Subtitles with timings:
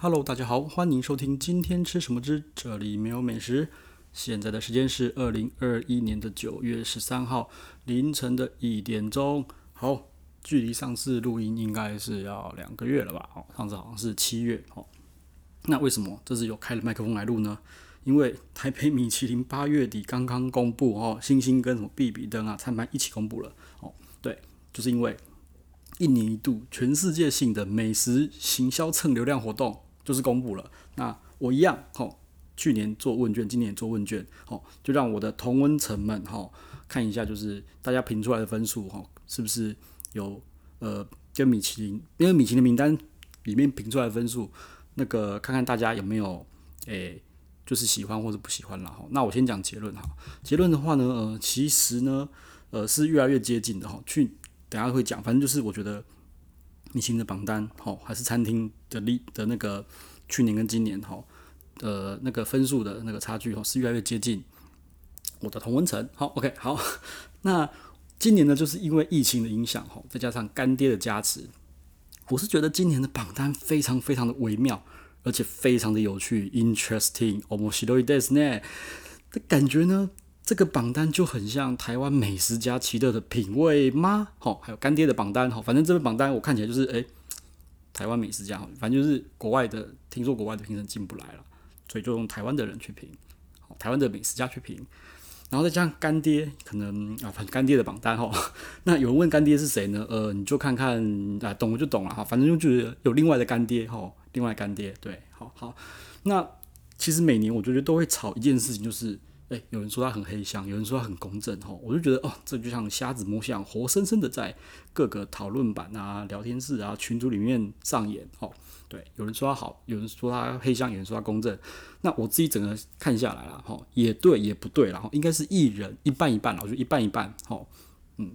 [0.00, 3.66] Hello，大家好，欢迎收听今天吃什么之这里没有美食。
[4.12, 7.50] 现在的时间是二零二一年的九月十三号
[7.84, 9.44] 凌晨的一点钟。
[9.72, 10.06] 好，
[10.40, 13.28] 距离上次录音应该是要两个月了吧？
[13.34, 14.62] 哦，上次好像是七月。
[14.76, 14.86] 哦，
[15.64, 17.58] 那为什么这次有开了麦克风来录呢？
[18.04, 23.52] 因为台北米其林八月底刚刚公布哦，星星跟什么必比登啊餐盘一起公布了。
[23.80, 24.40] 哦，对，
[24.72, 25.16] 就是因为
[25.98, 29.80] 一年一度全世界性的美食行销蹭流量活动。
[30.08, 32.18] 就是公布了，那我一样吼，
[32.56, 36.50] 去年做问卷，今年做问卷，吼，就让我的同温层们吼
[36.88, 39.76] 看一下，就是大家评出来的分数吼，是不是
[40.14, 40.40] 有
[40.78, 42.96] 呃跟米其林，因为米其林名单
[43.44, 44.50] 里面评出来的分数，
[44.94, 46.46] 那个看看大家有没有
[46.86, 47.22] 诶、
[47.66, 49.04] 就是喜欢或者不喜欢了哈。
[49.10, 50.00] 那我先讲结论哈，
[50.42, 52.26] 结论的话呢，呃，其实呢，
[52.70, 54.02] 呃，是越来越接近的哈。
[54.06, 54.30] 去
[54.70, 56.02] 等下会讲，反正就是我觉得。
[56.91, 59.85] 米其林的榜单，好，还是餐厅的例的那个
[60.29, 61.23] 去年跟今年，哈，
[61.81, 64.43] 呃，那个分数的那个差距，哈，是越来越接近
[65.39, 66.07] 我的同温层。
[66.13, 66.79] 好，OK，好，
[67.41, 67.69] 那
[68.19, 71.49] 今年呢，就是因为疫情的影响，哈，再加上干爹的加持，
[72.29, 74.83] 我是觉得今年的榜单非常非常的微妙，
[75.23, 78.61] 而且非常的有趣，interesting，面白いですね
[79.31, 80.11] 的感觉呢。
[80.48, 84.28] 这个榜单就很像台湾美食家奇特的品味吗？
[84.38, 87.04] 好，还有干爹的榜单，好，反正这个榜单我看起来就是，诶，
[87.92, 91.44] 台湾美食家，反正就是国外的，听说国外的评审进不来了，
[91.86, 93.10] 所以就用台湾的人去评，
[93.60, 94.86] 好，台湾的美食家去评，
[95.50, 98.32] 然后再加上干爹，可能啊，反正干爹的榜单哈，
[98.84, 100.06] 那有人问干爹是谁呢？
[100.08, 100.96] 呃，你就看看
[101.44, 105.76] 啊，懂了就懂了哈，反正就觉得有另外的干爹哈，另外干爹，对，好好，
[106.22, 106.48] 那
[106.96, 109.18] 其实每年我觉得都会吵一件事情，就是。
[109.48, 114.54] 诶，有人说他很黑箱，有人说他很公正，吼，我就觉得哦，这就像瞎子摸象，活生生的在
[114.92, 118.52] 各个讨论版啊、聊天室啊、群组里面上演，哦，
[118.88, 121.58] 对，有人说他好，有人说他黑箱，有人说他公正，
[122.02, 127.66] 那我自己整个看下来了，吼，也对，也不对，然后应该是一人一半一半，我觉得一半一半，吼，
[128.18, 128.30] 嗯，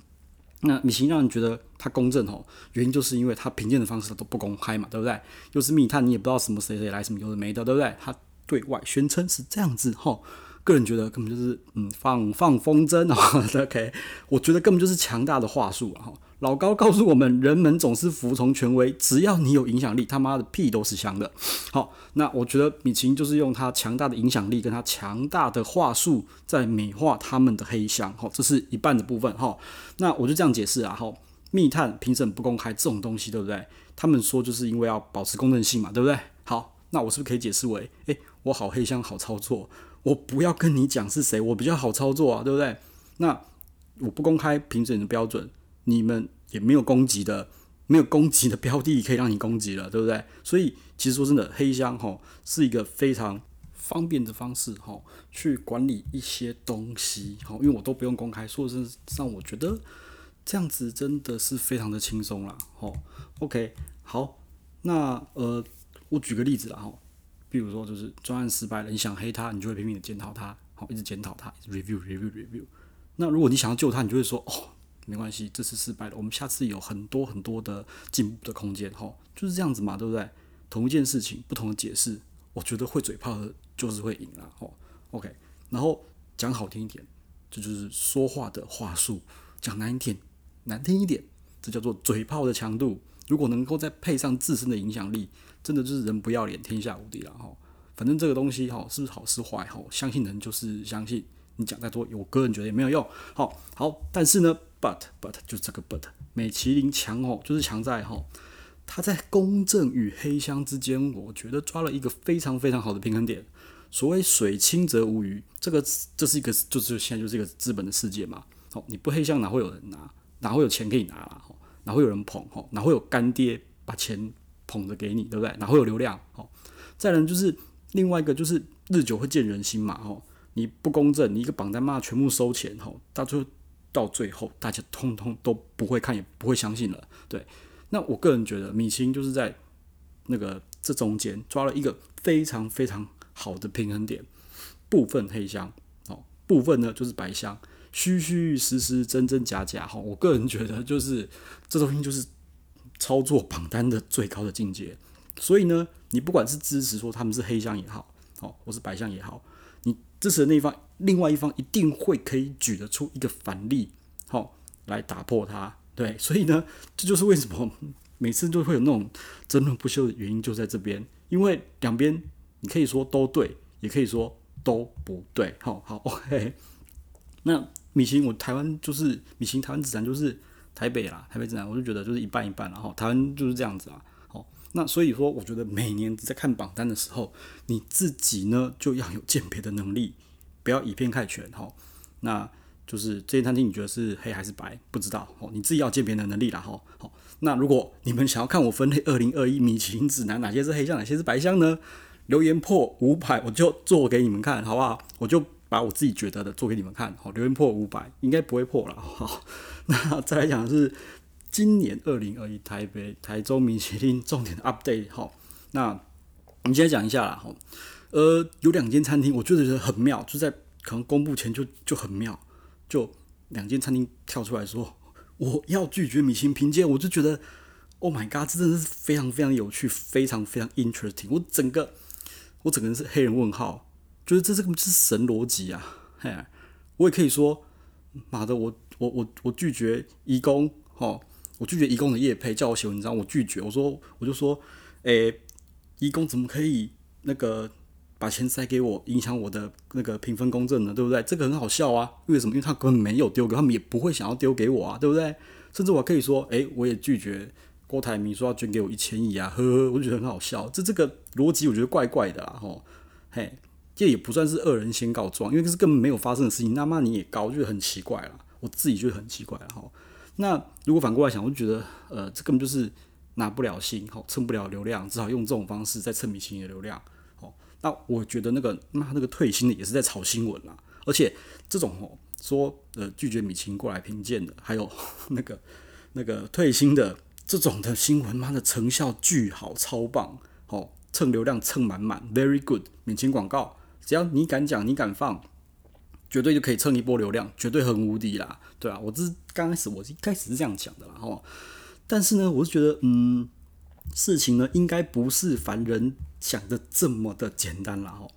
[0.62, 5.22] 那米奇让人觉得他公正，吼，原因就是因为他评鉴的方式都不公开嘛，对不对？
[5.52, 7.96] 又是密探，你也不知道什么谁谁来，什么有的没的，对不对？
[8.02, 8.16] 他
[8.48, 10.24] 对外宣称是这样子，吼。
[10.64, 13.92] 个人觉得根本就是嗯放放风筝啊， OK，
[14.30, 16.14] 我觉得根本就是强大的话术啊。
[16.40, 21.32] 老高告诉我们，人们总是服从权威，只要你有影响力，他妈的屁都是香的。
[21.72, 28.14] 好，那我觉得米奇就是用他强大的影响力跟他强大的话术在美化他们的黑箱。
[28.18, 29.34] 好，这是一半的部分。
[29.38, 29.58] 好，
[30.00, 30.94] 那我就这样解释啊。
[30.94, 31.14] 好，
[31.52, 33.66] 密探评审不公开这种东西，对不对？
[33.96, 36.20] 他们说就是因为要保持公正性嘛，对不对？
[36.44, 39.70] 好，那我是不是可以解释为，诶，我好黑箱好操作？
[40.04, 42.78] 我不要跟你讲是谁，我比较好操作啊，对不对？
[43.18, 43.42] 那
[44.00, 45.50] 我不公开评审的标准，
[45.86, 47.48] 你们也没有攻击的，
[47.88, 50.26] 没有攻击的标的可以让你攻击了，对不对？
[50.44, 53.40] 所以其实说真的，黑箱吼是一个非常
[53.74, 59.80] 方便的方式吼，去管理一些东西吼，因为我都不用公开，说实上我觉得
[60.44, 62.96] 这样子真的是非常的轻松啦吼。
[63.40, 64.40] OK，好，
[64.82, 65.64] 那呃，
[66.10, 67.00] 我举个例子啦吼。
[67.54, 72.64] 比如说，就是专案失败了，你想黑他，你就会拼命的检讨他，好，一直检讨他，review review review。
[73.18, 74.70] 那如果你想要救他，你就会说，哦，
[75.06, 80.28] 没关系，这次失败了，我们下次有很多很多的进步的空间，哈，就是这样子嘛，对不对？
[80.68, 82.20] 同一件事情，不同的解释，
[82.54, 84.74] 我觉得会嘴炮的，就是会赢了，哦
[85.12, 85.36] ，OK。
[85.70, 86.04] 然后
[86.36, 87.06] 讲好听一点，
[87.52, 89.20] 这，就是说话的话术；
[89.62, 90.18] 讲难听，
[90.64, 91.24] 难听一点，
[91.62, 93.00] 这叫做嘴炮的强度。
[93.28, 95.30] 如果能够再配上自身的影响力，
[95.64, 97.50] 真的就是人不要脸，天下无敌了哈。
[97.96, 99.80] 反正这个东西哈，是好是坏哈？
[99.90, 101.24] 相信人就是相信，
[101.58, 103.08] 你讲再多，我个人觉得也没有用。
[103.34, 106.02] 好，好，但是呢，but but 就这个 but，
[106.34, 108.26] 美其林强哦，就是强在哈，
[108.86, 113.46] 他在公正与黑箱之间，我觉得抓了一个非常非常好的平衡点。
[113.92, 115.84] 所谓水清则无鱼，这个
[116.18, 118.44] 这是一个就是现在就是一个资本的世界嘛。
[118.72, 120.12] 好，你不黑箱哪会有人拿？
[120.40, 121.42] 哪会有钱可以拿啦？
[121.84, 122.46] 哪会有人捧？
[122.50, 124.34] 哈，哪会有干爹把钱？
[124.66, 125.54] 捧着给你，对不对？
[125.60, 126.18] 哪会有流量？
[126.36, 126.48] 哦，
[126.98, 127.56] 再来就是
[127.92, 130.00] 另外一个，就是日久会见人心嘛。
[130.04, 133.46] 哦，你不公正，你一个榜单骂，全部收钱，吼，到最后
[133.92, 137.08] 到最后，大家通通都不会看，也不会相信了。
[137.28, 137.46] 对，
[137.90, 139.54] 那我个人觉得，米青就是在
[140.28, 144.26] 那个这中间抓了一个非常非常好的平衡点，
[144.90, 145.72] 部分黑箱，
[146.08, 147.60] 哦，部分呢就是白箱，
[147.94, 149.88] 虚虚实实，真真假假。
[149.88, 151.30] 哈，我个人觉得就是
[151.70, 152.26] 这东西就是。
[153.00, 154.96] 操作榜单的最高的境界，
[155.38, 159.44] 所以呢，你不管是支持说他们是黑箱也好，哦，或是白箱也好，
[159.84, 163.92] 你支持的那一方，另外一方一定会可以举得出一个反例，
[164.28, 164.56] 好，
[164.86, 165.76] 来打破它。
[165.96, 166.64] 对，所以呢，
[166.96, 167.70] 这就是为什么
[168.20, 169.10] 每次都会有那种
[169.50, 172.24] 争论不休的原因就在这边，因为两边
[172.62, 175.56] 你可以说都对，也可以说都不对。
[175.60, 176.54] 好好，OK。
[177.42, 180.38] 那米其林，我台湾就是米其林台湾指南就是
[180.76, 184.02] 台北啦，台北指南我就觉得就是一半一半，然后台湾就是这样子啊。
[184.28, 187.34] 好，那所以说我觉得每年在看榜单的时候，
[187.68, 190.14] 你自己呢就要有鉴别的能力，
[190.64, 191.50] 不要以偏概全。
[191.52, 191.68] 哈，
[192.20, 192.50] 那。
[192.86, 194.78] 就是这些餐厅，你觉得是黑还是白？
[194.92, 196.60] 不知道哦，你自己要鉴别的能力啦。
[196.60, 196.80] 哈。
[197.00, 197.10] 好，
[197.40, 201.80] 那如果你们想要看我分类二零二一米其林指南，哪些是黑箱，哪些是白箱呢？
[202.28, 205.02] 留言破五百，我就做给你们看，好不好？
[205.18, 205.42] 我就
[205.74, 207.18] 把我自己觉得的做给你们看。
[207.20, 208.96] 好，留言破五百，应该不会破了。
[208.96, 209.44] 好，
[209.88, 210.94] 那再来讲的是
[211.50, 215.10] 今年二零二一台北、台中米其林重点的 update。
[215.10, 215.34] 好，
[215.72, 215.88] 那
[216.62, 217.40] 我们现在讲一下啦。
[217.42, 217.56] 好，
[218.12, 220.52] 呃，有两间餐厅，我觉得很妙，就在
[220.84, 222.40] 可能公布前就就很妙。
[222.88, 223.12] 就
[223.50, 224.96] 两间餐厅跳出来说，
[225.38, 227.40] 我要拒绝米其林评鉴，我就觉得
[227.98, 231.30] ，Oh my god，这真的是非常非常有趣，非常非常 interesting。
[231.32, 231.94] 我整个
[232.62, 233.90] 我整个人是黑人问号，
[234.26, 235.98] 觉得这这个是神逻辑啊！
[236.20, 236.34] 嘿，
[236.98, 237.64] 我也可以说，
[238.30, 241.22] 妈的，我我我我拒绝移工，哦，
[241.58, 244.60] 我拒绝移工的业配，叫我写文章，我拒绝，我说我就说，
[245.04, 245.40] 诶、欸，
[246.00, 246.92] 移工怎么可以
[247.24, 247.70] 那个？
[248.20, 251.22] 把钱塞给我，影响我的那个评分公正呢，对不对？
[251.24, 252.10] 这个很好笑啊！
[252.26, 252.52] 因为什么？
[252.52, 255.36] 因为他根本没有丢给他们，也不会想要丢给我啊，对不对？
[255.74, 257.52] 甚至我可以说，诶，我也拒绝
[257.86, 260.70] 郭台铭说要捐给我一千亿啊，呵呵，我觉得很好笑。
[260.70, 262.86] 这这个逻辑我觉得怪怪的啦，吼，
[263.30, 263.58] 嘿，
[264.04, 268.38] 这也不算是恶人先告状，因为这是根本没有发生的事情，那么你也告，我觉得很奇怪了。
[268.60, 269.82] 我自己就很奇怪了，哈。
[270.36, 272.92] 那如果反过来想，我就觉得，呃，这根本就是
[273.36, 277.02] 拿不了星，吼，蹭不了流量，只好用这种方式在蹭米其林的流量。
[277.80, 281.34] 那我觉得那个那那个退星的也是在炒新闻啦，而且
[281.70, 284.92] 这种哦说呃拒绝米其林过来评鉴的，还有
[285.32, 285.58] 那个
[286.12, 295.42] 那个退星的这种的新闻，妈的成效巨好，超棒，哦蹭流量蹭满满，very good，免钱广告，只要你敢讲你敢放，
[296.30, 301.42] 绝对就可以蹭一波流量，绝对很无敌啦，对啊，我这刚开始我一开始是这样讲的啦，哦，
[302.08, 303.50] 但是呢，我是觉得嗯。
[304.14, 308.12] 事情呢，应该不是凡人想的这么的简单啦。
[308.12, 308.28] 哈。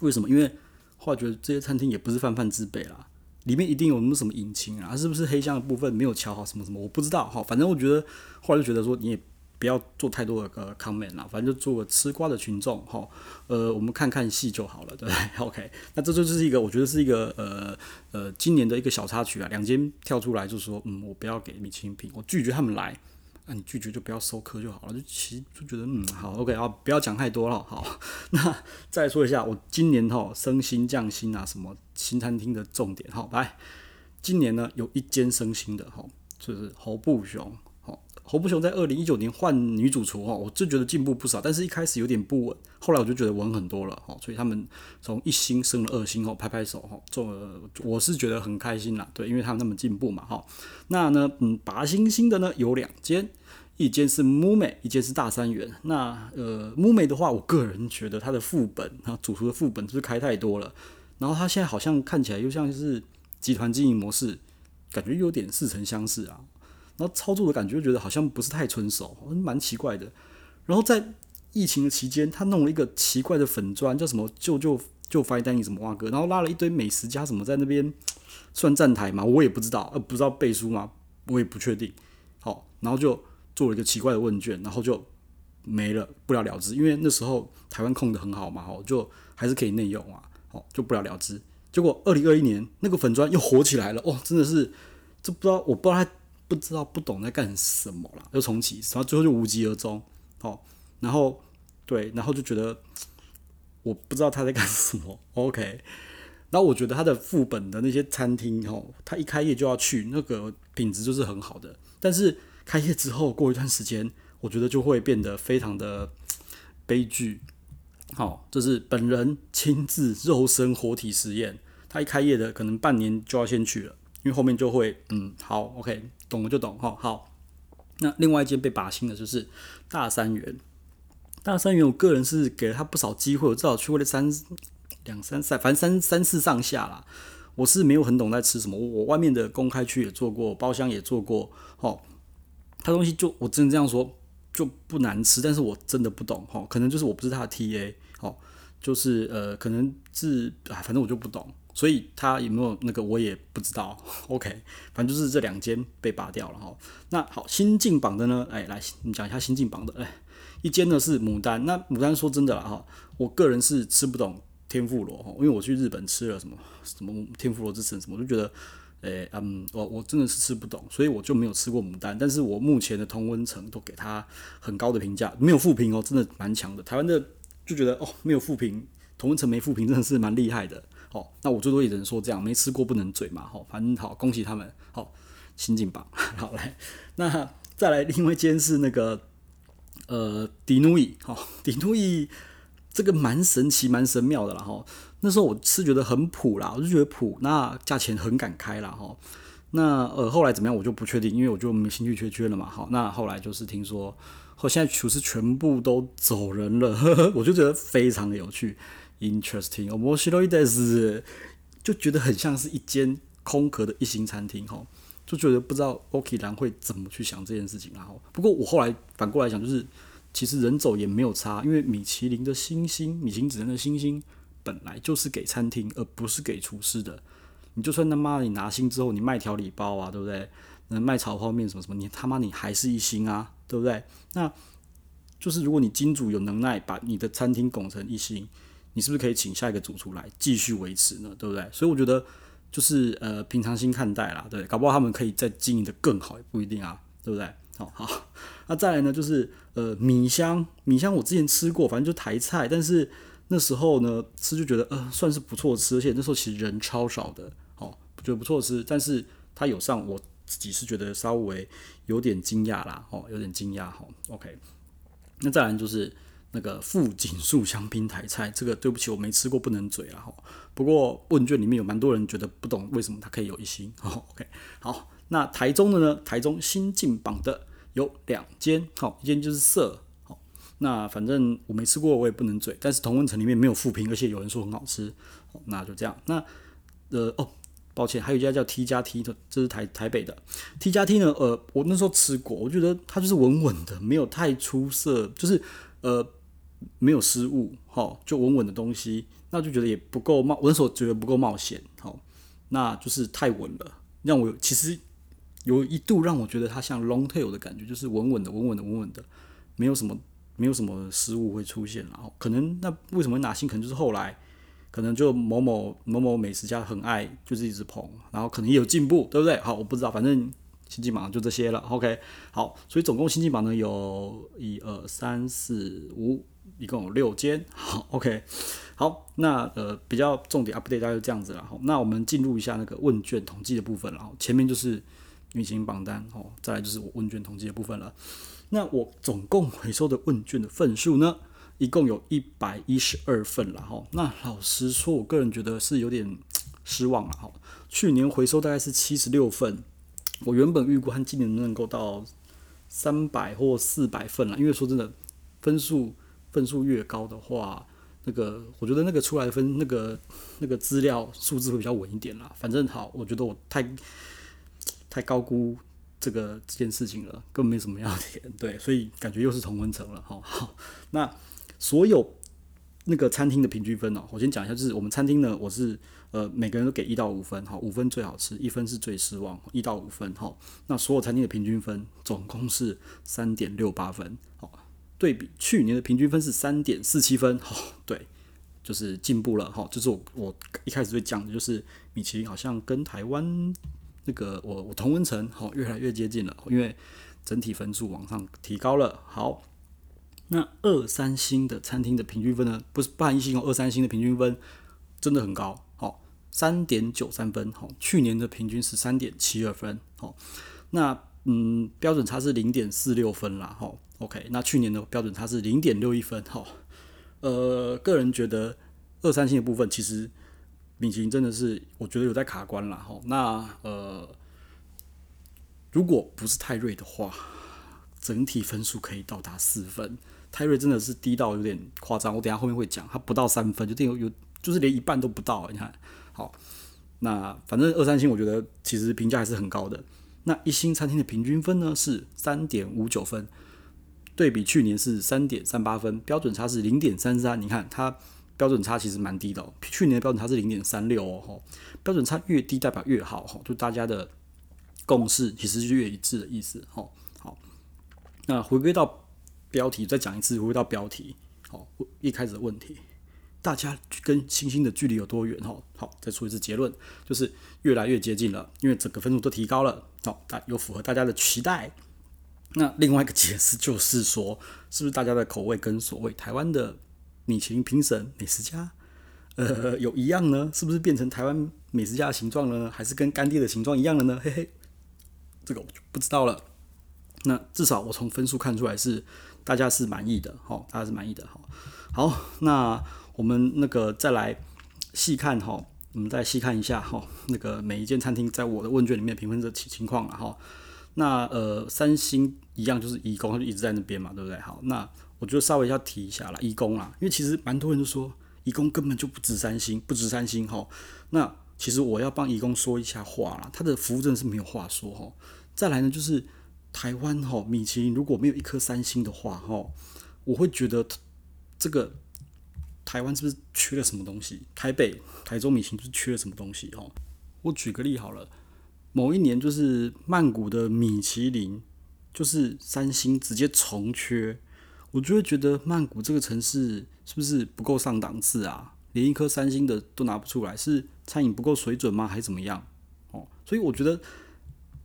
[0.00, 0.26] 为什么？
[0.28, 0.56] 因为
[0.96, 3.06] 后来觉得这些餐厅也不是泛泛之辈啦，
[3.44, 6.80] 里面一定有什么什么隐情啊，是不是黑箱的部分没有乔好什么什么？
[6.80, 7.42] 我不知道哈。
[7.42, 8.04] 反正我觉得
[8.40, 9.22] 后来就觉得说，你也
[9.58, 13.08] 不要做太多的个 comment 啦，反正就做个吃瓜的群众哈。
[13.46, 15.14] 呃，我们看看戏就好了，对不对？
[15.44, 17.76] OK，那这就是一个我觉得是一个呃
[18.12, 19.48] 呃今年的一个小插曲啊。
[19.48, 22.96] 两间跳出来就说，嗯，我不要给米其林评，我拒绝他们来。
[23.46, 27.98] 那、啊、你拒绝就不要收客就好了，就其实就觉得嗯好，OK 啊，不要讲太多了，好。
[28.30, 28.54] 那
[28.90, 33.56] 再说一下，我今年哈升星降星啊，什么新餐厅的重点哈，来，
[34.20, 36.04] 今年呢有一间升星的哈，
[36.38, 37.50] 就是侯布雄。
[38.30, 44.68] 侯不雄在二零一九年换女主厨哈，我就觉得进步不少，但是一开始有点不稳，后来我就觉得稳很多了哈，所以他们
[45.00, 50.44] 从一星升了二星后，拍拍手哈，做了我是觉得很开心啦，对，因为他们那么进步嘛哈。
[50.88, 53.30] 那呢，嗯，拔星星的呢有两间，
[53.78, 55.72] 一间是木美，一间是大三元。
[55.84, 60.74] 那呃，木美的话，我个人觉得它的副本，啊，主厨的副本是不是开太多了？
[61.16, 63.02] 然后它现在好像看起来又像是
[63.40, 64.38] 集团经营模式，
[64.92, 66.40] 感觉有点似曾相识啊。
[66.98, 70.12] 然后操作的感觉就觉得好像不是太纯熟，蛮奇怪的。
[70.66, 71.14] 然后在
[71.54, 77.94] 疫情的期间，他弄了一个奇怪的粉砖，叫什么“舅舅就 fine dining” 什么哇哥，然后拉了一堆美食家什么在那边
[78.52, 80.90] 算站台嘛，我也不知道，呃，不知道背书吗？
[81.28, 81.90] 我也不确定。
[82.40, 83.18] 好，然后就
[83.56, 85.02] 做了一个奇怪的问卷，然后就
[85.64, 86.74] 没了，不了了之。
[86.74, 91.40] 因为那时候台湾控得很好嘛，好，就还是可以内用啊，好，就不了了之。
[91.72, 94.72] 结果二零二一年那个粉砖又火起来了，哦，真的是，
[95.22, 96.10] 这不知道，我不知道他。
[96.48, 100.02] 不知道不懂在干什么了，又重启，然后最后就无疾而终。
[100.40, 100.64] 好，
[101.00, 101.40] 然后
[101.84, 102.80] 对，然后就觉得
[103.82, 105.20] 我不知道他在干什么。
[105.34, 105.80] OK，
[106.50, 111.78] 然后我觉得他的副本的那些餐厅，哦，他一开业就要去，那个品质就是很好的。
[112.00, 116.10] 但是开业之后过一段时间，我觉得就会变得非常的
[116.86, 117.40] 悲剧。
[118.14, 121.58] 好，就是本人亲自肉身活体实验。
[121.90, 123.96] 他一开业的可能半年就要先去了。
[124.30, 127.34] 后面就会，嗯，好，OK，懂了就懂，哈，好。
[128.00, 129.48] 那另外一间被拔心的就是
[129.88, 130.56] 大三元，
[131.42, 134.30] 大三元，我个人是给了他不少机会，我至少去过了三
[135.04, 137.04] 两三三，反正三三次上下啦。
[137.56, 142.00] 我是没有很懂在吃什么，我外面的公开区也做过，包厢也做过，哦。
[142.80, 144.16] 他东西就我真的这样说
[144.52, 148.36] 就不难吃，但是我真的不懂，哈，可能就是我不是他的 TA，哦，
[148.80, 151.52] 就是呃，可能是啊，反正我就不懂。
[151.78, 153.96] 所以他有没有那个我也不知道。
[154.26, 154.50] OK，
[154.92, 156.76] 反正就是这两间被拔掉了哈。
[157.10, 158.44] 那好，新进榜的呢？
[158.50, 159.94] 哎，来你讲一下新进榜的。
[160.02, 160.10] 哎，
[160.62, 161.64] 一间呢是牡丹。
[161.64, 162.84] 那牡丹说真的啦哈，
[163.16, 168.50] 我个人是吃不懂天妇罗哈，因为我去日本吃了什么什么天妇罗之神什么，我就觉得。
[169.02, 172.18] 诶，嗯，我我真的是吃不懂，所以我就没有吃过牡丹。
[172.18, 174.26] 但是我目前的同温层都给他
[174.58, 176.82] 很高的评价，没有负评哦，真的蛮强的。
[176.82, 177.24] 台湾的
[177.64, 178.84] 就觉得哦，没有负评，
[179.16, 180.82] 同温层没负评，真的是蛮厉害的。
[181.12, 183.48] 哦，那我最多也只能说这样，没吃过不能嘴嘛。
[183.50, 184.70] 好，反正好，恭喜他们。
[184.92, 185.12] 好，
[185.56, 186.76] 新进榜， 好来，
[187.16, 189.22] 那再来另外一间是那个
[190.06, 192.28] 呃迪努伊，好，迪努伊
[192.92, 194.62] 这个蛮神奇，蛮神妙的啦。
[194.62, 194.84] 哈。
[195.20, 198.90] 那时候我是觉得很普啦，我就觉得普，那价钱很敢开啦。
[198.90, 199.16] 哈。
[199.70, 202.66] 那呃后来怎么样我就不确定，因为我就没兴趣缺缺了嘛。
[202.66, 204.16] 好，那后来就是听说，
[204.54, 208.76] 后现在厨师全部都走人了，呵呵，我就觉得非常的有趣
[209.19, 211.23] ，interesting，面白いです，
[211.83, 214.85] 就觉得很像是一间空壳的一星餐厅哈，
[215.25, 217.91] 就觉得不知道 OK 兰会怎么去想这件事情。
[217.93, 219.85] 然后不过我后来反过来讲，就是
[220.33, 224.21] 其实人走也没有差，因为米其林的星星，米其林指南的星星。
[224.65, 227.21] 本来就是给餐厅，而不是给厨师的。
[227.73, 230.49] 你就算他妈你拿星之后，你卖调理包啊，对不对？
[230.87, 234.01] 那卖炒泡面什么什么，你他妈你还是一星啊，对不对？
[234.31, 234.49] 那
[235.37, 238.47] 就是如果你金主有能耐把你的餐厅拱成一星，
[238.94, 241.34] 你是不是可以请下一个主厨来继续维持呢？
[241.38, 241.68] 对不对？
[241.72, 242.24] 所以我觉得
[242.70, 247.48] 就是呃平常心看待啦，对，搞不好他们可以再经营得更好，也不一定啊，对不对？
[247.76, 248.28] 好好，
[248.66, 253.10] 那再来呢，就是呃米香，米香我之前吃过，反正就台菜，但是。
[253.50, 258.84] 那时候呢，吃就觉得呃算是不错吃，而且那时候其实人超少的，哦，觉得不错吃。
[258.86, 261.66] 但是他有上，我自己是觉得稍微
[262.04, 264.04] 有点惊讶啦，哦，有点惊讶哈。
[264.28, 264.54] OK，
[265.40, 266.14] 那再来就是
[266.52, 270.32] 那个富锦树香槟台菜，这个对不起，我没吃过，不能嘴啦哈。
[270.74, 273.92] 不过问卷里面有蛮多人觉得不懂为什么它可以有一星。
[274.02, 274.46] 哦，OK，
[274.80, 276.14] 好，那台中的呢？
[276.24, 280.02] 台中新进榜的有两间，好，一间就是色。
[280.80, 282.76] 那反正我没吃过，我也不能嘴。
[282.80, 285.12] 但是同温层里面没有负评，而且有人说很好吃，
[285.64, 286.16] 那就这样。
[286.26, 286.36] 那
[287.08, 287.48] 呃哦，
[287.94, 290.36] 抱歉，还有一家叫 T 加 T 的，这是台台北的
[290.78, 291.32] T 加 T 呢。
[291.32, 295.60] 呃，我那时候吃过，我觉得它就是稳稳的，没有太出色，就是
[296.02, 296.24] 呃
[296.98, 299.26] 没有失误，哈，就稳稳的东西。
[299.50, 302.18] 那就觉得也不够冒，我那时候觉得不够冒险，好，
[302.68, 303.92] 那就是太稳了，
[304.22, 304.98] 让我其实
[305.64, 309.24] 有一度让我觉得它像 long tail 的感觉，就是稳稳的，稳稳的，稳稳的，
[309.76, 310.18] 没有什么。
[310.60, 313.68] 没有什么失误会出现，然后可能那为什么拿星？
[313.68, 314.36] 可能就是后来
[314.90, 319.56] 可能就某某某某美食家很爱，就是一直捧，然后可能也有进步，对不对？
[319.60, 320.52] 好，我不知道，反正
[320.88, 321.78] 新进榜就这些了。
[321.88, 322.18] OK，
[322.50, 326.44] 好，所以总共新进榜呢有一二三四五，
[326.76, 327.64] 一共有六间。
[327.74, 328.42] 好，OK，
[328.94, 331.64] 好，那呃比较重点 update 大概就这样子了。
[331.64, 334.18] 好，那我们进入一下那个问卷统计的部分了。
[334.18, 335.02] 然后前面就是
[335.54, 338.12] 明星榜单，哦，再来就是我问卷统计的部分了。
[338.70, 341.38] 那我总共回收的问卷的份数呢，
[341.78, 344.06] 一共有一百一十二份了哈。
[344.10, 346.38] 那老实说，我个人觉得是有点
[346.84, 347.50] 失望了哈。
[347.88, 349.82] 去年回收大概是七十六份，
[350.44, 352.22] 我原本预估和今年能够到
[352.88, 354.58] 三百或四百份了。
[354.58, 355.10] 因为说真的，
[355.62, 356.14] 分数
[356.58, 357.86] 分数越高的话，
[358.24, 360.18] 那个我觉得那个出来的分那个
[360.58, 362.50] 那个资料数字会比较稳一点啦。
[362.56, 363.88] 反正好，我觉得我太
[365.08, 365.76] 太高估。
[366.20, 370.74] 这个这件事情了，根本没什么要填，对，所以感觉又是同温层了，好，好，
[371.12, 371.32] 那
[371.78, 372.34] 所有
[373.04, 375.96] 那个餐厅的平均分哦，我先讲一下，就是我们餐厅呢，我是
[376.32, 384.72] 呃每个人都给一到五分，好，五分最好吃，一分是最失望，一到五分，好，那所有餐厅的平均分总共是三点六八分，好，
[385.18, 388.26] 对比去年的平均分是三点四七分，好， 对，
[388.82, 391.84] 就是进步了，好，就是我我一开始会讲的就是
[392.14, 393.74] 米其林好像跟台湾。
[394.26, 396.94] 这个我我同温层好越来越接近了，因为
[397.46, 399.22] 整体分数往上提高了。
[399.24, 399.62] 好，
[400.48, 402.78] 那二三星的餐厅的平均分呢？
[402.92, 404.58] 不是半一星哦，二三星的平均分
[405.18, 410.36] 真的很高，好，三点九三分，好，去年的平均是三点七二分，好，
[410.90, 416.66] 那嗯标准差是零点四六分啦，好，OK，那去年的标准差是零点六一分，好，
[417.40, 418.76] 呃，个人觉得
[419.22, 420.30] 二三星的部分其实。
[421.00, 423.20] 米其林真的是，我觉得有在卡关了哈。
[423.26, 424.28] 那呃，
[425.92, 427.32] 如果不是泰瑞的话，
[428.18, 430.18] 整体分数可以到达四分。
[430.50, 435.68] 泰瑞真的是低到有点夸张，我等下后面会讲，它不到三分，就有有就是连一半都不到。
[435.70, 435.94] 你看，
[436.32, 436.52] 好，
[437.20, 440.02] 那反正二三星我觉得其实评价还是很高的。
[440.42, 443.46] 那一星餐厅的平均分呢是三点五九分，
[444.38, 447.60] 对比去年是三点三八分，标准差是零点三三。
[447.60, 448.16] 你看它。
[448.58, 451.62] 标准差其实蛮低的哦，去年标准差是零点三六哦，
[452.02, 454.28] 标准差越低代表越好哈，就大家的
[455.06, 457.08] 共识其实是越一致的意思哈。
[457.38, 457.56] 好，
[458.46, 459.28] 那回归到
[459.70, 461.36] 标题，再讲一次，回归到标题，
[461.68, 461.86] 好，
[462.20, 462.96] 一开始的问题，
[463.62, 465.80] 大家跟星星的距离有多远哈？
[465.96, 466.92] 好，再出一次结论，
[467.24, 467.52] 就是
[467.82, 471.92] 越来越接近了，因为整个分数都提高了，好，大有符合大家的期待。
[472.74, 474.58] 那另外一个解释就是说，
[474.90, 476.96] 是不是大家的口味跟所谓台湾的
[477.46, 478.90] 米其林评审美食家，
[479.56, 480.70] 呃，有一样呢？
[480.72, 482.90] 是不是变成台湾美食家的形状了呢？
[482.90, 484.38] 还是跟干爹的形状一样了呢？
[484.44, 484.70] 嘿嘿，
[485.64, 486.62] 这个我就不知道了。
[487.44, 489.24] 那至少我从分数看出来是
[489.64, 491.60] 大家是满意的，哈，大家是满意的，哈。
[492.12, 493.02] 好，那
[493.36, 494.60] 我们那个再来
[495.14, 500.58] 细看哈，我们再细看一下哈，那个每一间餐厅在我的问卷里面评分的情情况了哈。
[501.18, 504.56] 那呃，三星一样就是移宫，它就一直在那边嘛，对不对？
[504.60, 505.10] 好，那
[505.40, 508.32] 我就稍微要提一下啦，颐宫啦，因为其实蛮多人都说
[508.62, 510.86] 移宫根本就不值三星，不值三星哈。
[511.30, 515.32] 那其实我要帮移宫说一下话啦，他的服务真的是没有话说哈。
[515.74, 516.46] 再来呢，就是
[516.92, 519.90] 台湾哈米其林如果没有一颗三星的话哈，
[520.44, 521.04] 我会觉得
[521.80, 522.14] 这个
[523.04, 524.62] 台湾是不是缺了什么东西？
[524.76, 527.04] 台北、台中米其林是缺了什么东西哈？
[527.62, 528.48] 我举个例好了。
[529.18, 531.82] 某一年，就是曼谷的米其林，
[532.32, 534.60] 就是三星直接重缺，
[535.10, 538.94] 我就会觉得曼谷这个城市是不是不够上档次啊？
[539.14, 542.28] 连一颗三星的都拿不出来，是餐饮不够水准吗？
[542.28, 542.86] 还是怎么样？
[543.32, 544.20] 哦，所以我觉得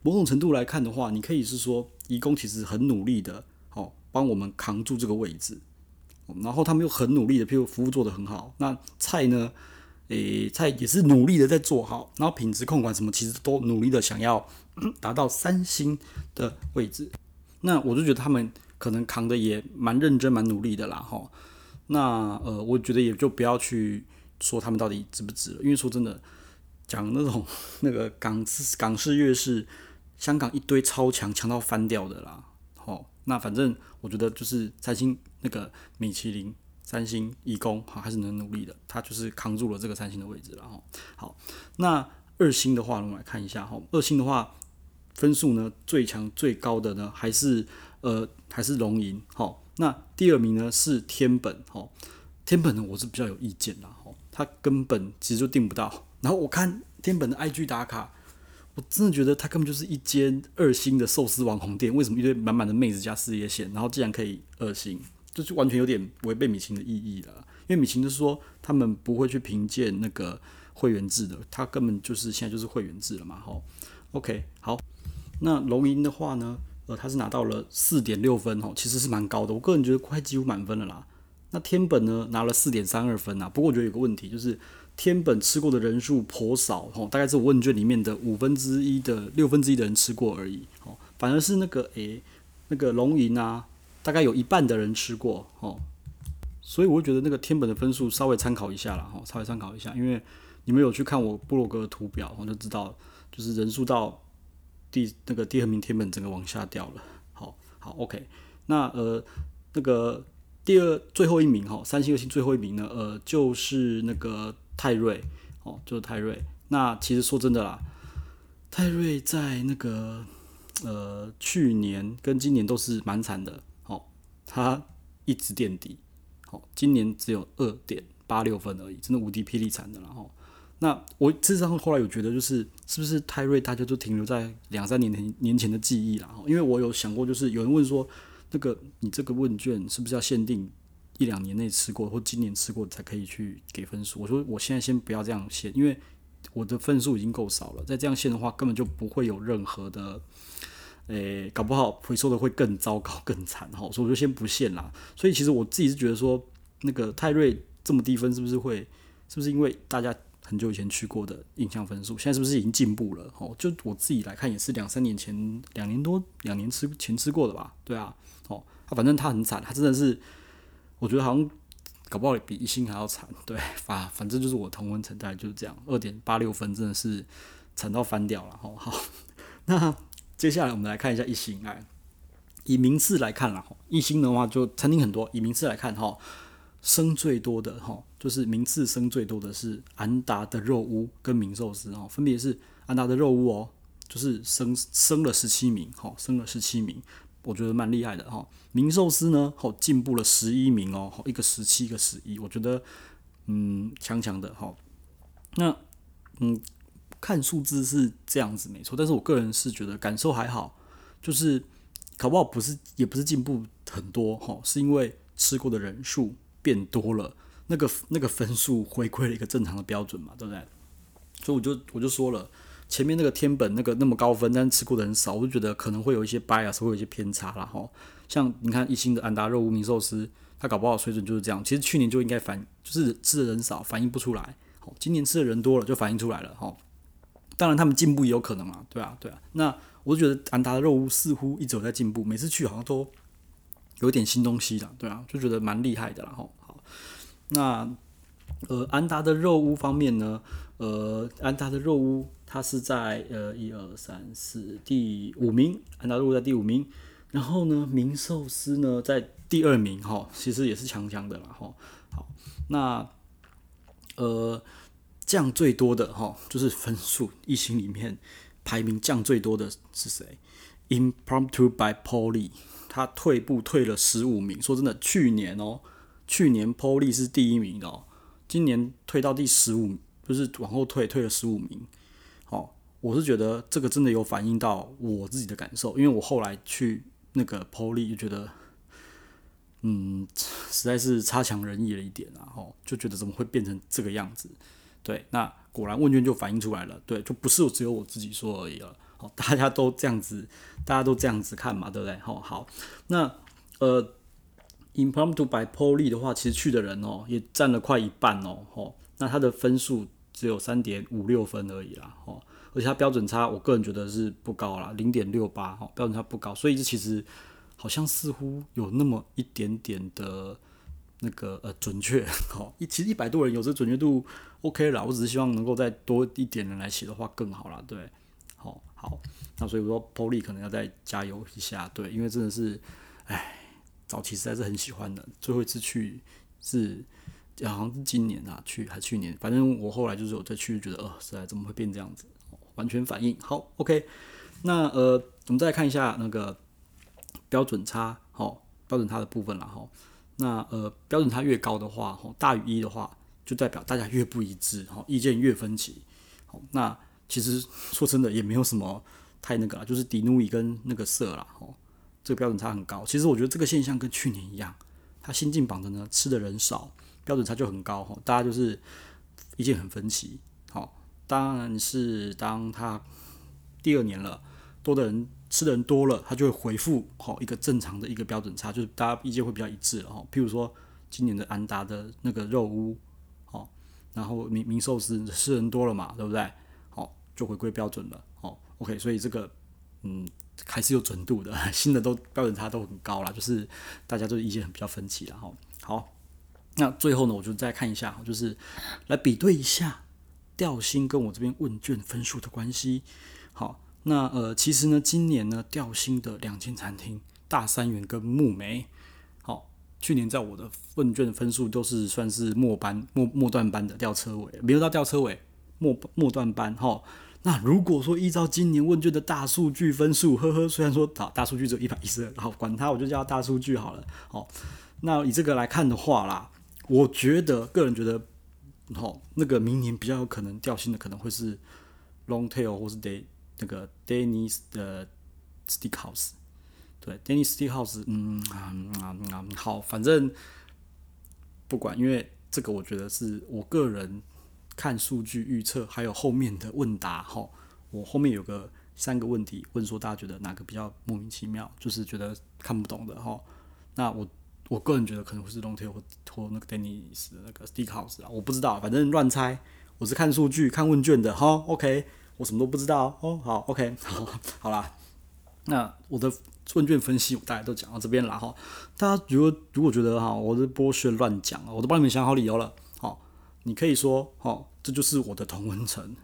[0.03, 3.43] 某种程度来看的话，你可以是说，义工其实很努力的，
[3.73, 5.57] 哦，帮我们扛住这个位置，
[6.43, 9.51] 然后他们又很努力的，譬如服务做得很好，那菜呢？
[10.09, 14.47] 诶，菜也是努力的在做好，然后品质控管什么，其实都努力的想要
[14.99, 15.97] 达到三星
[16.35, 17.09] 的位置。
[17.61, 21.31] 那我就觉得他们可能扛的也蛮认真、蛮努力的啦，哈。
[21.87, 24.03] 那呃，我觉得也就不要去
[24.39, 26.21] 说他们到底值不值了，因为说真的，
[26.87, 27.45] 讲那种
[27.81, 29.65] 那个港式港式粤式，
[30.17, 32.43] 香港一堆超强强到翻掉的啦，
[32.75, 36.53] 好，那反正我觉得就是三星那个米其林。
[36.93, 40.79] 三星颐宫好还是能努力的，他就是扛住了这个三星的位置了哈。
[41.15, 41.35] 好，
[41.77, 43.81] 那二星的话，我们来看一下哈。
[43.89, 44.53] 二星的话，
[45.15, 47.65] 分数呢最强最高的呢还是
[48.01, 49.19] 呃还是龙吟。
[49.33, 51.63] 好，那第二名呢是天本。
[51.71, 51.89] 哈，
[52.45, 56.05] 天本呢我是比较有意见的哈，他根本其实就定不到。
[56.21, 58.13] 然后我看天本的 IG 打卡，
[58.75, 61.91] 我真的觉得他根本就是一间二星的寿司网红店。
[61.91, 65.01] 为什么一堆满满的妹子加事业线，然后竟然可以二星？
[65.33, 67.33] 这就完全有点违背米其林的意义了，
[67.67, 70.39] 因为米其林是说他们不会去评鉴那个
[70.75, 73.63] 会员制的，他根本就是现在就是会员制了嘛，吼。
[74.11, 74.79] OK，好，
[75.41, 81.07] 那龙吟的话呢，呃，他是拿到了四点六分，吼，其实是蛮高的，我个人觉得快几乎满分了啦。
[81.49, 84.59] 那天本呢拿了四点三二分啊，不过我觉得有个问题就是
[84.95, 92.21] 天本吃过的人数颇少，吼，大概是我问卷里面的五分之一的六分之一的人吃过而已，吼，反而是那个诶，
[92.67, 93.65] 那个龙吟啊。
[94.03, 95.79] 大概有一半的人吃过哦，
[96.61, 100.21] 所以我觉得那个天本的分数稍微参考一下啦，哈，稍微参考一下，因为
[100.65, 102.93] 你们有去看我部落格的图表，我就知道，
[103.31, 104.21] 就是人数到
[104.91, 108.27] 第那个第二名天本整个往下掉了，好，好，OK，
[108.65, 109.23] 那呃
[109.73, 110.25] 那个
[110.65, 115.23] 第二最后一名哈，三星二星最后一名呢，呃就是那个泰瑞，
[115.63, 117.79] 哦，就是泰瑞，那其实说真的啦，
[118.69, 120.25] 泰瑞在那个
[120.83, 123.63] 呃去年跟今年都是蛮惨的。
[124.55, 124.85] 他
[125.25, 125.97] 一直垫底，
[126.45, 130.23] 好，今年只有二点八六分而已，真的无敌霹雳惨的了哈。
[130.77, 136.43] 那我事实上后来有觉得，就是是不是泰瑞大家都停留在两三年前年前的记忆了哈？
[136.45, 138.07] 因为我有想过，就是有人问说，
[138.51, 140.69] 那个你这个问卷是不是要限定
[141.17, 144.19] 一两年内吃过或今年吃过才可以去给分数？
[144.19, 145.99] 我说我现在先不要这样限，因为
[146.53, 150.21] 我的分数已经够少了，再这样限的话，根本就不会有任何的。
[151.07, 154.89] 诶、搞不好回收的会更糟糕、更惨哈，所以我就先不限啦。
[155.17, 156.41] 所以其实我自己是觉得说，
[156.83, 158.77] 那个泰瑞这么低分，是不是会，
[159.27, 163.29] 是不是因为大家很久以前去过的印象分数，现在是不是已经进步了？
[163.37, 167.73] 哦，就我自己来看，也是两三年前、两年多、两年吃前吃过的吧？
[167.83, 168.15] 对啊，
[168.47, 170.17] 哦，反正他很惨，他真的是，
[170.99, 171.49] 我觉得好像
[172.07, 173.27] 搞不好比一星还要惨。
[173.45, 177.25] 对，反反正就是我同温层大概就是这样，二点八六分真的是
[177.75, 178.57] 惨到翻掉了。
[178.63, 178.97] 哦，好，
[179.65, 179.93] 那。
[180.37, 181.85] 接下来我们来看一下一星，哎，
[182.65, 186.17] 以名次来看啦，一星的话就餐厅很多，以名次来看哈，
[186.81, 193.69] 升最多的哈，就是名次升最多的是安达的肉屋跟名寿司哦，分别是安达的肉屋哦，
[194.07, 197.01] 就是升升了十七名，哈，升了十七名，
[197.43, 198.45] 我觉得蛮厉害的哈。
[198.71, 202.81] 名寿司呢，好进步了十一名哦，一个十七，一个十一，我觉得
[203.45, 204.73] 嗯强强的哈。
[205.55, 205.75] 那
[206.39, 206.59] 嗯
[207.23, 210.77] 看数字是这样子没错，但是我个人是觉得感受还好，
[211.21, 211.63] 就是
[212.17, 217.33] 搞不好不是也不是进步很多哈，是因为吃过的人数变多了，
[217.67, 220.61] 那个那个分数回归了一个正常的标准嘛，对不对？
[221.41, 222.49] 所以我就我就说了。
[222.89, 227.65] 前面那个天本那个那么高分，但是吃过的人少，我就觉得可能会有一些 bias，会有一些偏差啦。
[227.65, 227.89] 哈。
[228.27, 231.63] 像你看一星的安达肉无名寿司，它搞不好水准就是这样。
[231.63, 234.55] 其实去年就应该反，就是吃的人少，反映不出来。
[234.79, 236.53] 好，今年吃的人多了，就反映出来了。
[236.53, 236.75] 哈，
[237.57, 239.41] 当然他们进步也有可能啊，对啊，对啊。
[239.53, 243.07] 那我就觉得安达的肉屋似乎一直在进步，每次去好像都
[243.99, 246.23] 有点新东西的，对啊，就觉得蛮厉害的。
[246.23, 246.77] 然后好，
[247.49, 247.89] 那
[248.67, 250.41] 呃安达的肉屋方面呢，
[250.77, 252.29] 呃安达的肉屋。
[252.45, 256.87] 它是在呃一二三四第五名，安达肉屋在第五名，
[257.31, 261.73] 然后呢，名寿司呢在第二名哈，其实也是强强的啦哈。
[262.11, 262.27] 好，
[262.69, 263.09] 那
[264.17, 264.61] 呃
[265.25, 268.17] 降最多的哈，就是分数一星里面
[268.63, 270.37] 排名降最多的是谁
[270.89, 272.51] ？Impromptu by Polly，
[272.89, 274.61] 他退步退了十五名。
[274.61, 275.81] 说真的，去年哦，
[276.27, 278.05] 去年 Polly 是第一名哦，
[278.47, 281.87] 今年退到第十五，就是往后退退了十五名。
[282.49, 282.69] 哦
[283.01, 288.49] 我是觉得这个真的有反映到我自己的感受，因为我后来去那个 Polly 就觉得，
[289.81, 294.49] 嗯，实在是差强人意了一点，然后就觉得怎么会变成这个样子？
[295.03, 300.47] 对，那果然问卷就反映出来了，对，就不是只有我自己说而已了，好，大家都这样子，
[300.85, 302.17] 大家都这样子看嘛，对不对？
[302.19, 302.65] 好，好，
[303.07, 303.31] 那
[303.79, 304.13] 呃
[304.95, 312.41] ，Impromptu by Polly 的话，其实去的人哦也占了快一半哦，吼，那他的分数只有三点五六分而已啦，哦。
[312.75, 317.23] 而且它标准差，我个人觉得是不高啦，零点六八哈，标准差不高，所以这其实
[317.75, 320.57] 好像似乎有那么一点点的
[321.23, 322.71] 那个呃准确 哦。
[322.77, 324.23] 一其实一百多人有这准确度
[324.61, 328.09] OK 啦，我只是希望能够再多一点人来写的话更好啦，对，
[328.55, 329.17] 好，好，
[329.57, 332.79] 那所以我说 Polly 可能要再加油一下，对，因为真的是，
[333.25, 333.57] 哎，
[334.07, 336.21] 早期实在是很喜欢的，最后一次去
[336.61, 337.03] 是
[337.63, 342.25] 好像是今年啊，去还去年，反正我后来就是有再去，觉得呃，实在怎么会变这样子？
[342.75, 344.07] 完全反应好，OK。
[344.63, 346.57] 那呃，我们再看一下那个
[347.49, 349.87] 标准差，好，标准差的部分了哈。
[350.37, 353.15] 那呃，标准差越高的话，哈，大于一的话，
[353.45, 356.01] 就代表大家越不一致，哈，意见越分歧。
[356.45, 356.97] 好，那
[357.29, 359.03] 其实说真的也没有什么
[359.41, 361.75] 太那个啦，就是迪努伊跟那个色啦，吼，
[362.23, 363.05] 这个标准差很高。
[363.05, 364.75] 其实我觉得这个现象跟去年一样，
[365.21, 366.91] 他新进榜的呢，吃的人少，
[367.23, 368.79] 标准差就很高，哈，大家就是
[369.57, 370.39] 意见很分歧。
[371.25, 373.01] 当然是当他
[373.81, 374.41] 第二年了，
[374.83, 380.25] 多的人吃的人多了，他就会回复好一个正常的一个标准差，就是大家意见会比较一致了哈。
[380.31, 380.73] 譬如说
[381.11, 382.97] 今年的安达的那个肉屋，
[383.51, 383.69] 哦，
[384.15, 386.51] 然后名名寿司吃人多了嘛，对不对？
[386.89, 388.25] 好，就回归标准了。
[388.41, 389.47] 哦，OK，所以这个
[390.01, 390.27] 嗯
[390.65, 393.69] 还是有准度的， 新的都标准差都很高啦，就是
[394.07, 395.53] 大家都意见很比较分歧了哈。
[395.83, 396.15] 好，
[396.77, 398.57] 那最后呢，我就再看一下，就是
[399.05, 399.99] 来比对一下。
[400.55, 403.01] 调薪跟我这边问卷分数的关系，
[403.53, 408.85] 好，那呃，其实呢，今年呢，调薪的两间餐厅，大三元跟木梅，
[409.41, 415.41] 好，去年在我的问卷的分数都是算是末班末末段班的吊车尾，没有到吊车尾，
[415.79, 417.01] 末末段班，哈。
[417.43, 424.47] 那如果说依照今年问卷的大数据分数，呵呵，虽然说大大数据只有一百一十二，好，管它，我就叫大数据好了，好，
[425.01, 426.49] 那以这个来看的话啦，
[426.87, 428.21] 我觉得个人觉得。
[428.93, 431.57] 好，那个明年比较有可能调薪的，可能会是
[432.27, 433.23] Longtail 或是 Day
[433.63, 435.07] 那个 Denny's 的
[435.67, 436.31] Stick House，。
[436.99, 440.29] 对，Denny's Steakhouse，嗯啊啊啊，好，反正
[441.67, 444.21] 不管，因为这个我觉得是我个人
[444.75, 447.23] 看数据预测，还有后面的问答。
[447.23, 447.49] 哈，
[447.91, 453.39] 我后面有个三个问题问说，大家觉得哪个比较莫名其妙，就是觉得看不懂的哈。
[453.95, 454.27] 那我。
[454.69, 459.59] 我个人觉得可能会是 Longtail 或或那个 Denny's 的那个 Stick House 啊，我不知道，反正乱猜。
[459.97, 461.47] 我是看数据、看问卷的哈。
[461.67, 463.39] OK，我什么都不知道哦。
[463.43, 464.27] 好，OK， 好，
[464.59, 464.95] 好啦。
[465.65, 466.31] 那我的
[466.73, 468.53] 问卷分析我大概都讲到这边了哈。
[468.97, 472.73] 大家如果如果觉得哈，我的剥削乱讲啊，我都帮你们想好理由了。
[472.99, 473.21] 好，
[473.63, 476.15] 你可以说，好，这就是我的同温层，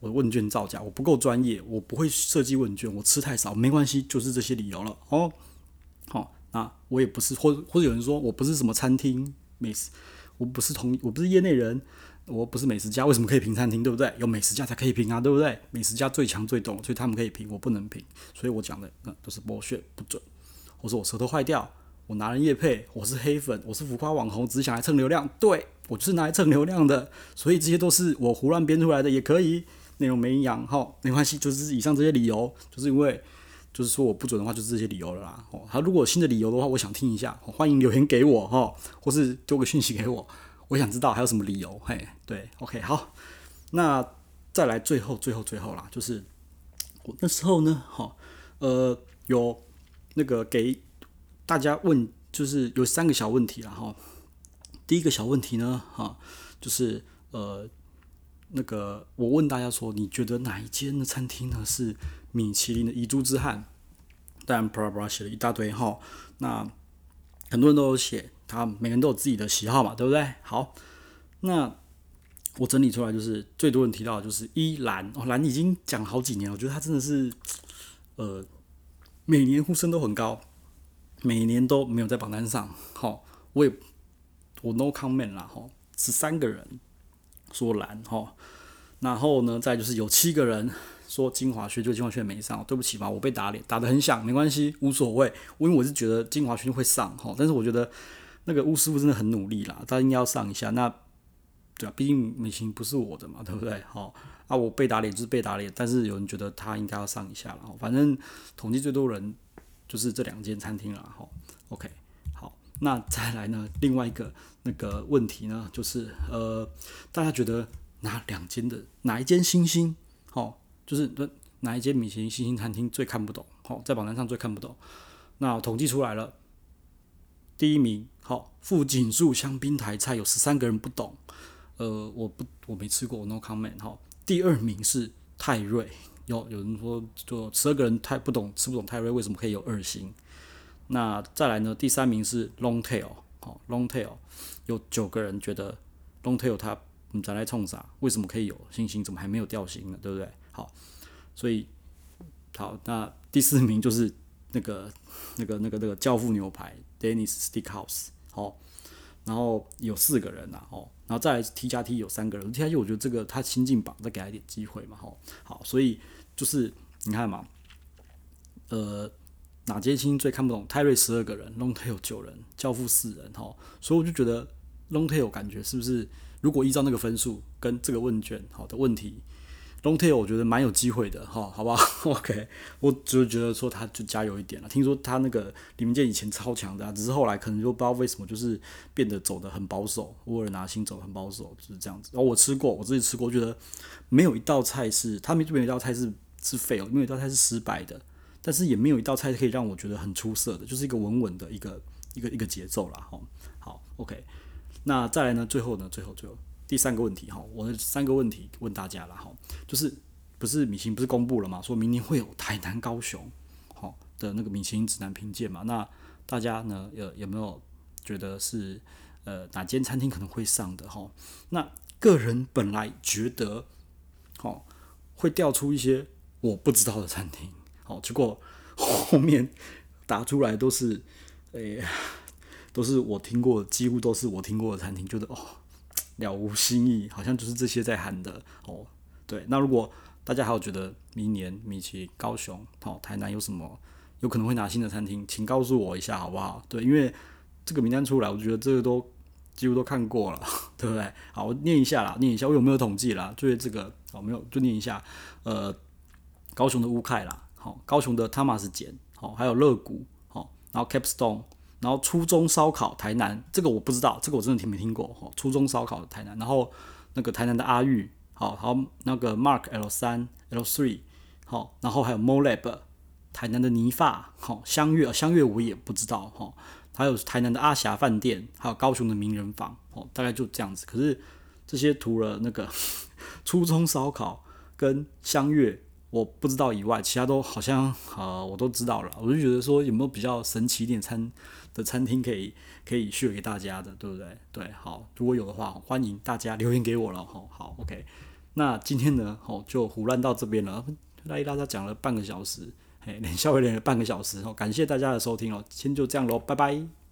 [0.00, 5.32] 我的问卷造假，我不够专业，我不会设计问卷，我吃太少，没关系，就是这些理由了哦。
[6.08, 6.32] 好。
[6.52, 9.90] 那，我也不是，或或者有人说我不是什么餐厅美食，
[10.38, 11.82] 我不是同，我不是业内人，
[12.26, 14.12] 我不是美食家，为什么可以评餐厅，对不对？
[14.18, 15.58] 有美食家才可以评啊，对不对？
[15.70, 20.20] 美食家最强最懂，所以他们可以评，我不能评，所以我讲的那都是剥削不准。
[20.80, 21.70] 我说我舌头坏掉，
[22.06, 25.28] 我拿人叶配，我是黑粉，我是浮夸网红，只想来蹭流量。
[25.38, 29.64] 对，我就是拿来蹭流量的，所以这些都是我胡乱编出来的，也可以，
[29.98, 33.22] 内容没营养，哈，没关系，就是以上这些理由，就是因为
[33.72, 35.44] 就是说我不准的话，就是这些理由了啦。
[35.50, 40.26] 哦，他如果有新的理由的话，我想听一下，欢迎留言给我哈，或是丢个讯息给我，
[40.68, 41.78] 我想知道还有什么理由。
[41.84, 43.14] 嘿，对，OK，好，
[43.70, 44.06] 那
[44.52, 46.24] 再来最后最后最后啦，就是
[47.04, 48.16] 我那时候呢，哈，
[48.58, 49.62] 呃，有
[50.14, 50.80] 那个给。
[51.46, 53.94] 大家问就是有三个小问题了哈。
[54.86, 56.16] 第一个小问题呢，哈，
[56.58, 57.68] 就是呃，
[58.48, 61.94] 那个我问大家说，你觉得哪一间的餐厅呢是
[62.32, 63.66] 米其林的遗珠之憾？
[64.46, 65.98] 当然，布拉布拉写了一大堆哈。
[66.38, 66.66] 那
[67.50, 70.34] 很多人都有写，他每个人都有自己的喜好嘛，对不对？
[70.42, 70.74] 好，
[71.40, 71.76] 那
[72.58, 77.32] 我整理出来就是最多人提到的就是一兰哦，兰已经讲好几年了，我觉得他真的是
[78.16, 78.44] 呃，
[79.24, 80.40] 每年呼声都很高。
[81.26, 83.72] 每年都没有在榜单上，好，我也
[84.60, 85.62] 我 no comment 啦，哈，
[85.96, 86.78] 十三个人
[87.50, 88.34] 说蓝，哈，
[89.00, 90.70] 然后呢，再就是有七个人
[91.08, 97.90] 说金华轩，就金华轩没上，对不起嘛，我被打脸，打得很响，没关系，无所谓，因为我是觉得金华轩会上，哈，但是我觉得
[98.44, 100.88] 那个巫师傅真的很努力啦，他应该要上一下，那
[101.78, 103.82] 对啊，毕竟美琴不是我的嘛，对不对？
[103.88, 104.14] 好，
[104.46, 108.16] 啊，我被打脸就是被打脸，但是有人觉得他应该要上一下了，反正
[108.56, 109.34] 统计最多人。
[109.86, 111.28] 就是这两间餐厅了哈
[111.68, 111.88] ，OK，
[112.32, 113.68] 好，那再来呢？
[113.82, 116.68] 另外一个那个问题呢，就是呃，
[117.12, 117.68] 大家觉得
[118.00, 119.94] 哪两间的哪一间星星？
[120.30, 121.08] 好，就是
[121.60, 123.44] 哪一间米其林星星餐厅最看不懂？
[123.62, 124.74] 好，在榜单上最看不懂。
[125.38, 126.32] 那统计出来了，
[127.58, 131.14] 第一名，好，富锦树香槟台菜有十三个人不懂，
[131.76, 133.78] 呃，我不我没吃过，no comment。
[133.78, 135.90] 好，第二名是泰瑞。
[136.24, 140.14] 有有人说，就十二个人太不懂，吃不懂泰瑞为什么可以有二星？
[140.86, 141.74] 那再来呢？
[141.74, 143.10] 第三名是 Longtail，
[143.40, 144.12] 好，Longtail
[144.64, 145.76] 有九个人觉得
[146.22, 147.84] Longtail 它你再来冲啥？
[148.00, 149.04] 为什么可以有星星？
[149.04, 149.98] 怎么还没有掉星呢？
[150.00, 150.26] 对不对？
[150.50, 150.72] 好，
[151.34, 151.66] 所以
[152.56, 154.10] 好，那第四名就是
[154.52, 154.90] 那个
[155.36, 158.56] 那个那个那个教父牛排 Dennis Steakhouse，好，
[159.24, 160.88] 然后有四个人呐，哦。
[161.06, 166.00] 然后再来 T 加 T 有三个人，T 加 T 我觉得这个他新进榜，再给他一点机会嘛，吼，好，所以
[166.34, 166.72] 就是
[167.04, 167.46] 你看嘛，
[168.70, 169.10] 呃，
[169.66, 170.66] 哪间星最看不懂？
[170.66, 174.48] 泰瑞十二个人，Longtail 有九人，教父四人，吼，所以我就觉得
[174.90, 176.08] Longtail 感觉是不是？
[176.40, 179.22] 如果依照那个分数跟这个问卷好的问题。
[179.84, 181.76] Longtail 我觉得蛮有机会的哈，好不好？
[182.10, 182.48] OK，
[182.80, 184.68] 我只是觉得说他就加油一点了。
[184.68, 188.58] 听说他那个李明健以前超强的，啊，只是后来可能就不知道为什么就是
[188.94, 192.08] 变得走得很保守，乌尔拿新走得很保守，就是这样子。
[192.14, 193.54] 然后我吃过，我自己吃过，觉得
[194.08, 196.10] 没有一道菜是他没没有一道菜是
[196.42, 198.00] 是废了，没有一道菜是失败的，
[198.40, 201.78] 但是也没有一道菜可以让我觉得很出色的，就是一个稳稳的一个
[202.14, 203.06] 一个一个节奏啦。
[203.10, 203.20] 哈。
[203.58, 204.24] 好，OK，
[204.84, 205.44] 那再来呢？
[205.44, 205.86] 最后呢？
[205.90, 206.38] 最后最后。
[206.74, 209.30] 第三个问题哈，我的三个问题问大家了哈，
[209.64, 209.94] 就是
[210.38, 211.62] 不是米其不是公布了嘛？
[211.62, 213.30] 说明年会有台南、高雄，
[213.72, 215.62] 好，的那个米其林指南评鉴嘛？
[215.62, 215.88] 那
[216.26, 217.62] 大家呢有有没有
[218.04, 218.80] 觉得是
[219.22, 221.08] 呃哪间餐厅可能会上的哈？
[221.50, 223.66] 那个人本来觉得
[224.38, 224.66] 好
[225.14, 226.08] 会调出一些
[226.40, 227.52] 我不知道的餐厅，
[227.84, 228.40] 好，结果
[228.76, 229.48] 后面
[230.06, 231.00] 打出来都是
[231.52, 231.88] 哎、欸、
[232.72, 235.38] 都是我听过，几乎都是我听过的餐厅，觉得哦。
[236.16, 238.86] 了无新意，好像就是这些在喊的哦。
[239.26, 239.90] 对，那如果
[240.22, 243.78] 大家还有觉得明年米其高雄、哦台南有什么
[244.20, 246.62] 有可能会拿新的餐厅，请告诉我一下好不好？
[246.68, 247.12] 对，因为
[247.64, 249.04] 这个名单出来，我觉得这个都
[249.54, 250.40] 几乎都看过了，
[250.76, 251.12] 对不对？
[251.32, 253.32] 好，我念一下啦，念一下，我有没有统计啦？
[253.36, 255.02] 就是这个哦，没有，就念一下。
[255.42, 255.74] 呃，
[256.54, 261.42] 高雄的乌凯啦，好、高雄的汤马斯简，好，还有乐谷，好、然后 Capstone。
[261.84, 265.30] 然后初中烧烤台南，这个我不知道，这个我真的听没听过哈。
[265.36, 266.72] 初中烧烤台南，然后
[267.12, 271.00] 那个台南的阿玉，好，好那个 Mark L 三 L three，
[271.44, 272.78] 好，然后还有 Molab，
[273.34, 276.54] 台南的泥发，好香月，香月我也不知道哈。
[276.96, 280.86] 还有台南的阿霞饭店，还有高雄的名人坊，哦，大概就这样子。
[280.86, 281.20] 可是
[281.66, 282.66] 这些除了那个
[283.44, 284.42] 初中烧烤
[284.76, 289.10] 跟香月我不知道以外，其他都好像呃我都知道了。
[289.20, 291.32] 我就觉得说有没有比较神奇一点餐
[291.74, 294.38] 的餐厅可以可以 share 给大家的，对不对？
[294.52, 297.24] 对，好，如果有的话，欢迎大家留言给我了。
[297.24, 298.06] 吼，好，OK。
[298.54, 300.84] 那今天呢，好就胡乱到这边了，
[301.24, 307.03] 拉一拉，他讲了半个小时，嘿，连 笑连了半个小时，哦，感谢大家的收听哦，先就这样喽，拜拜。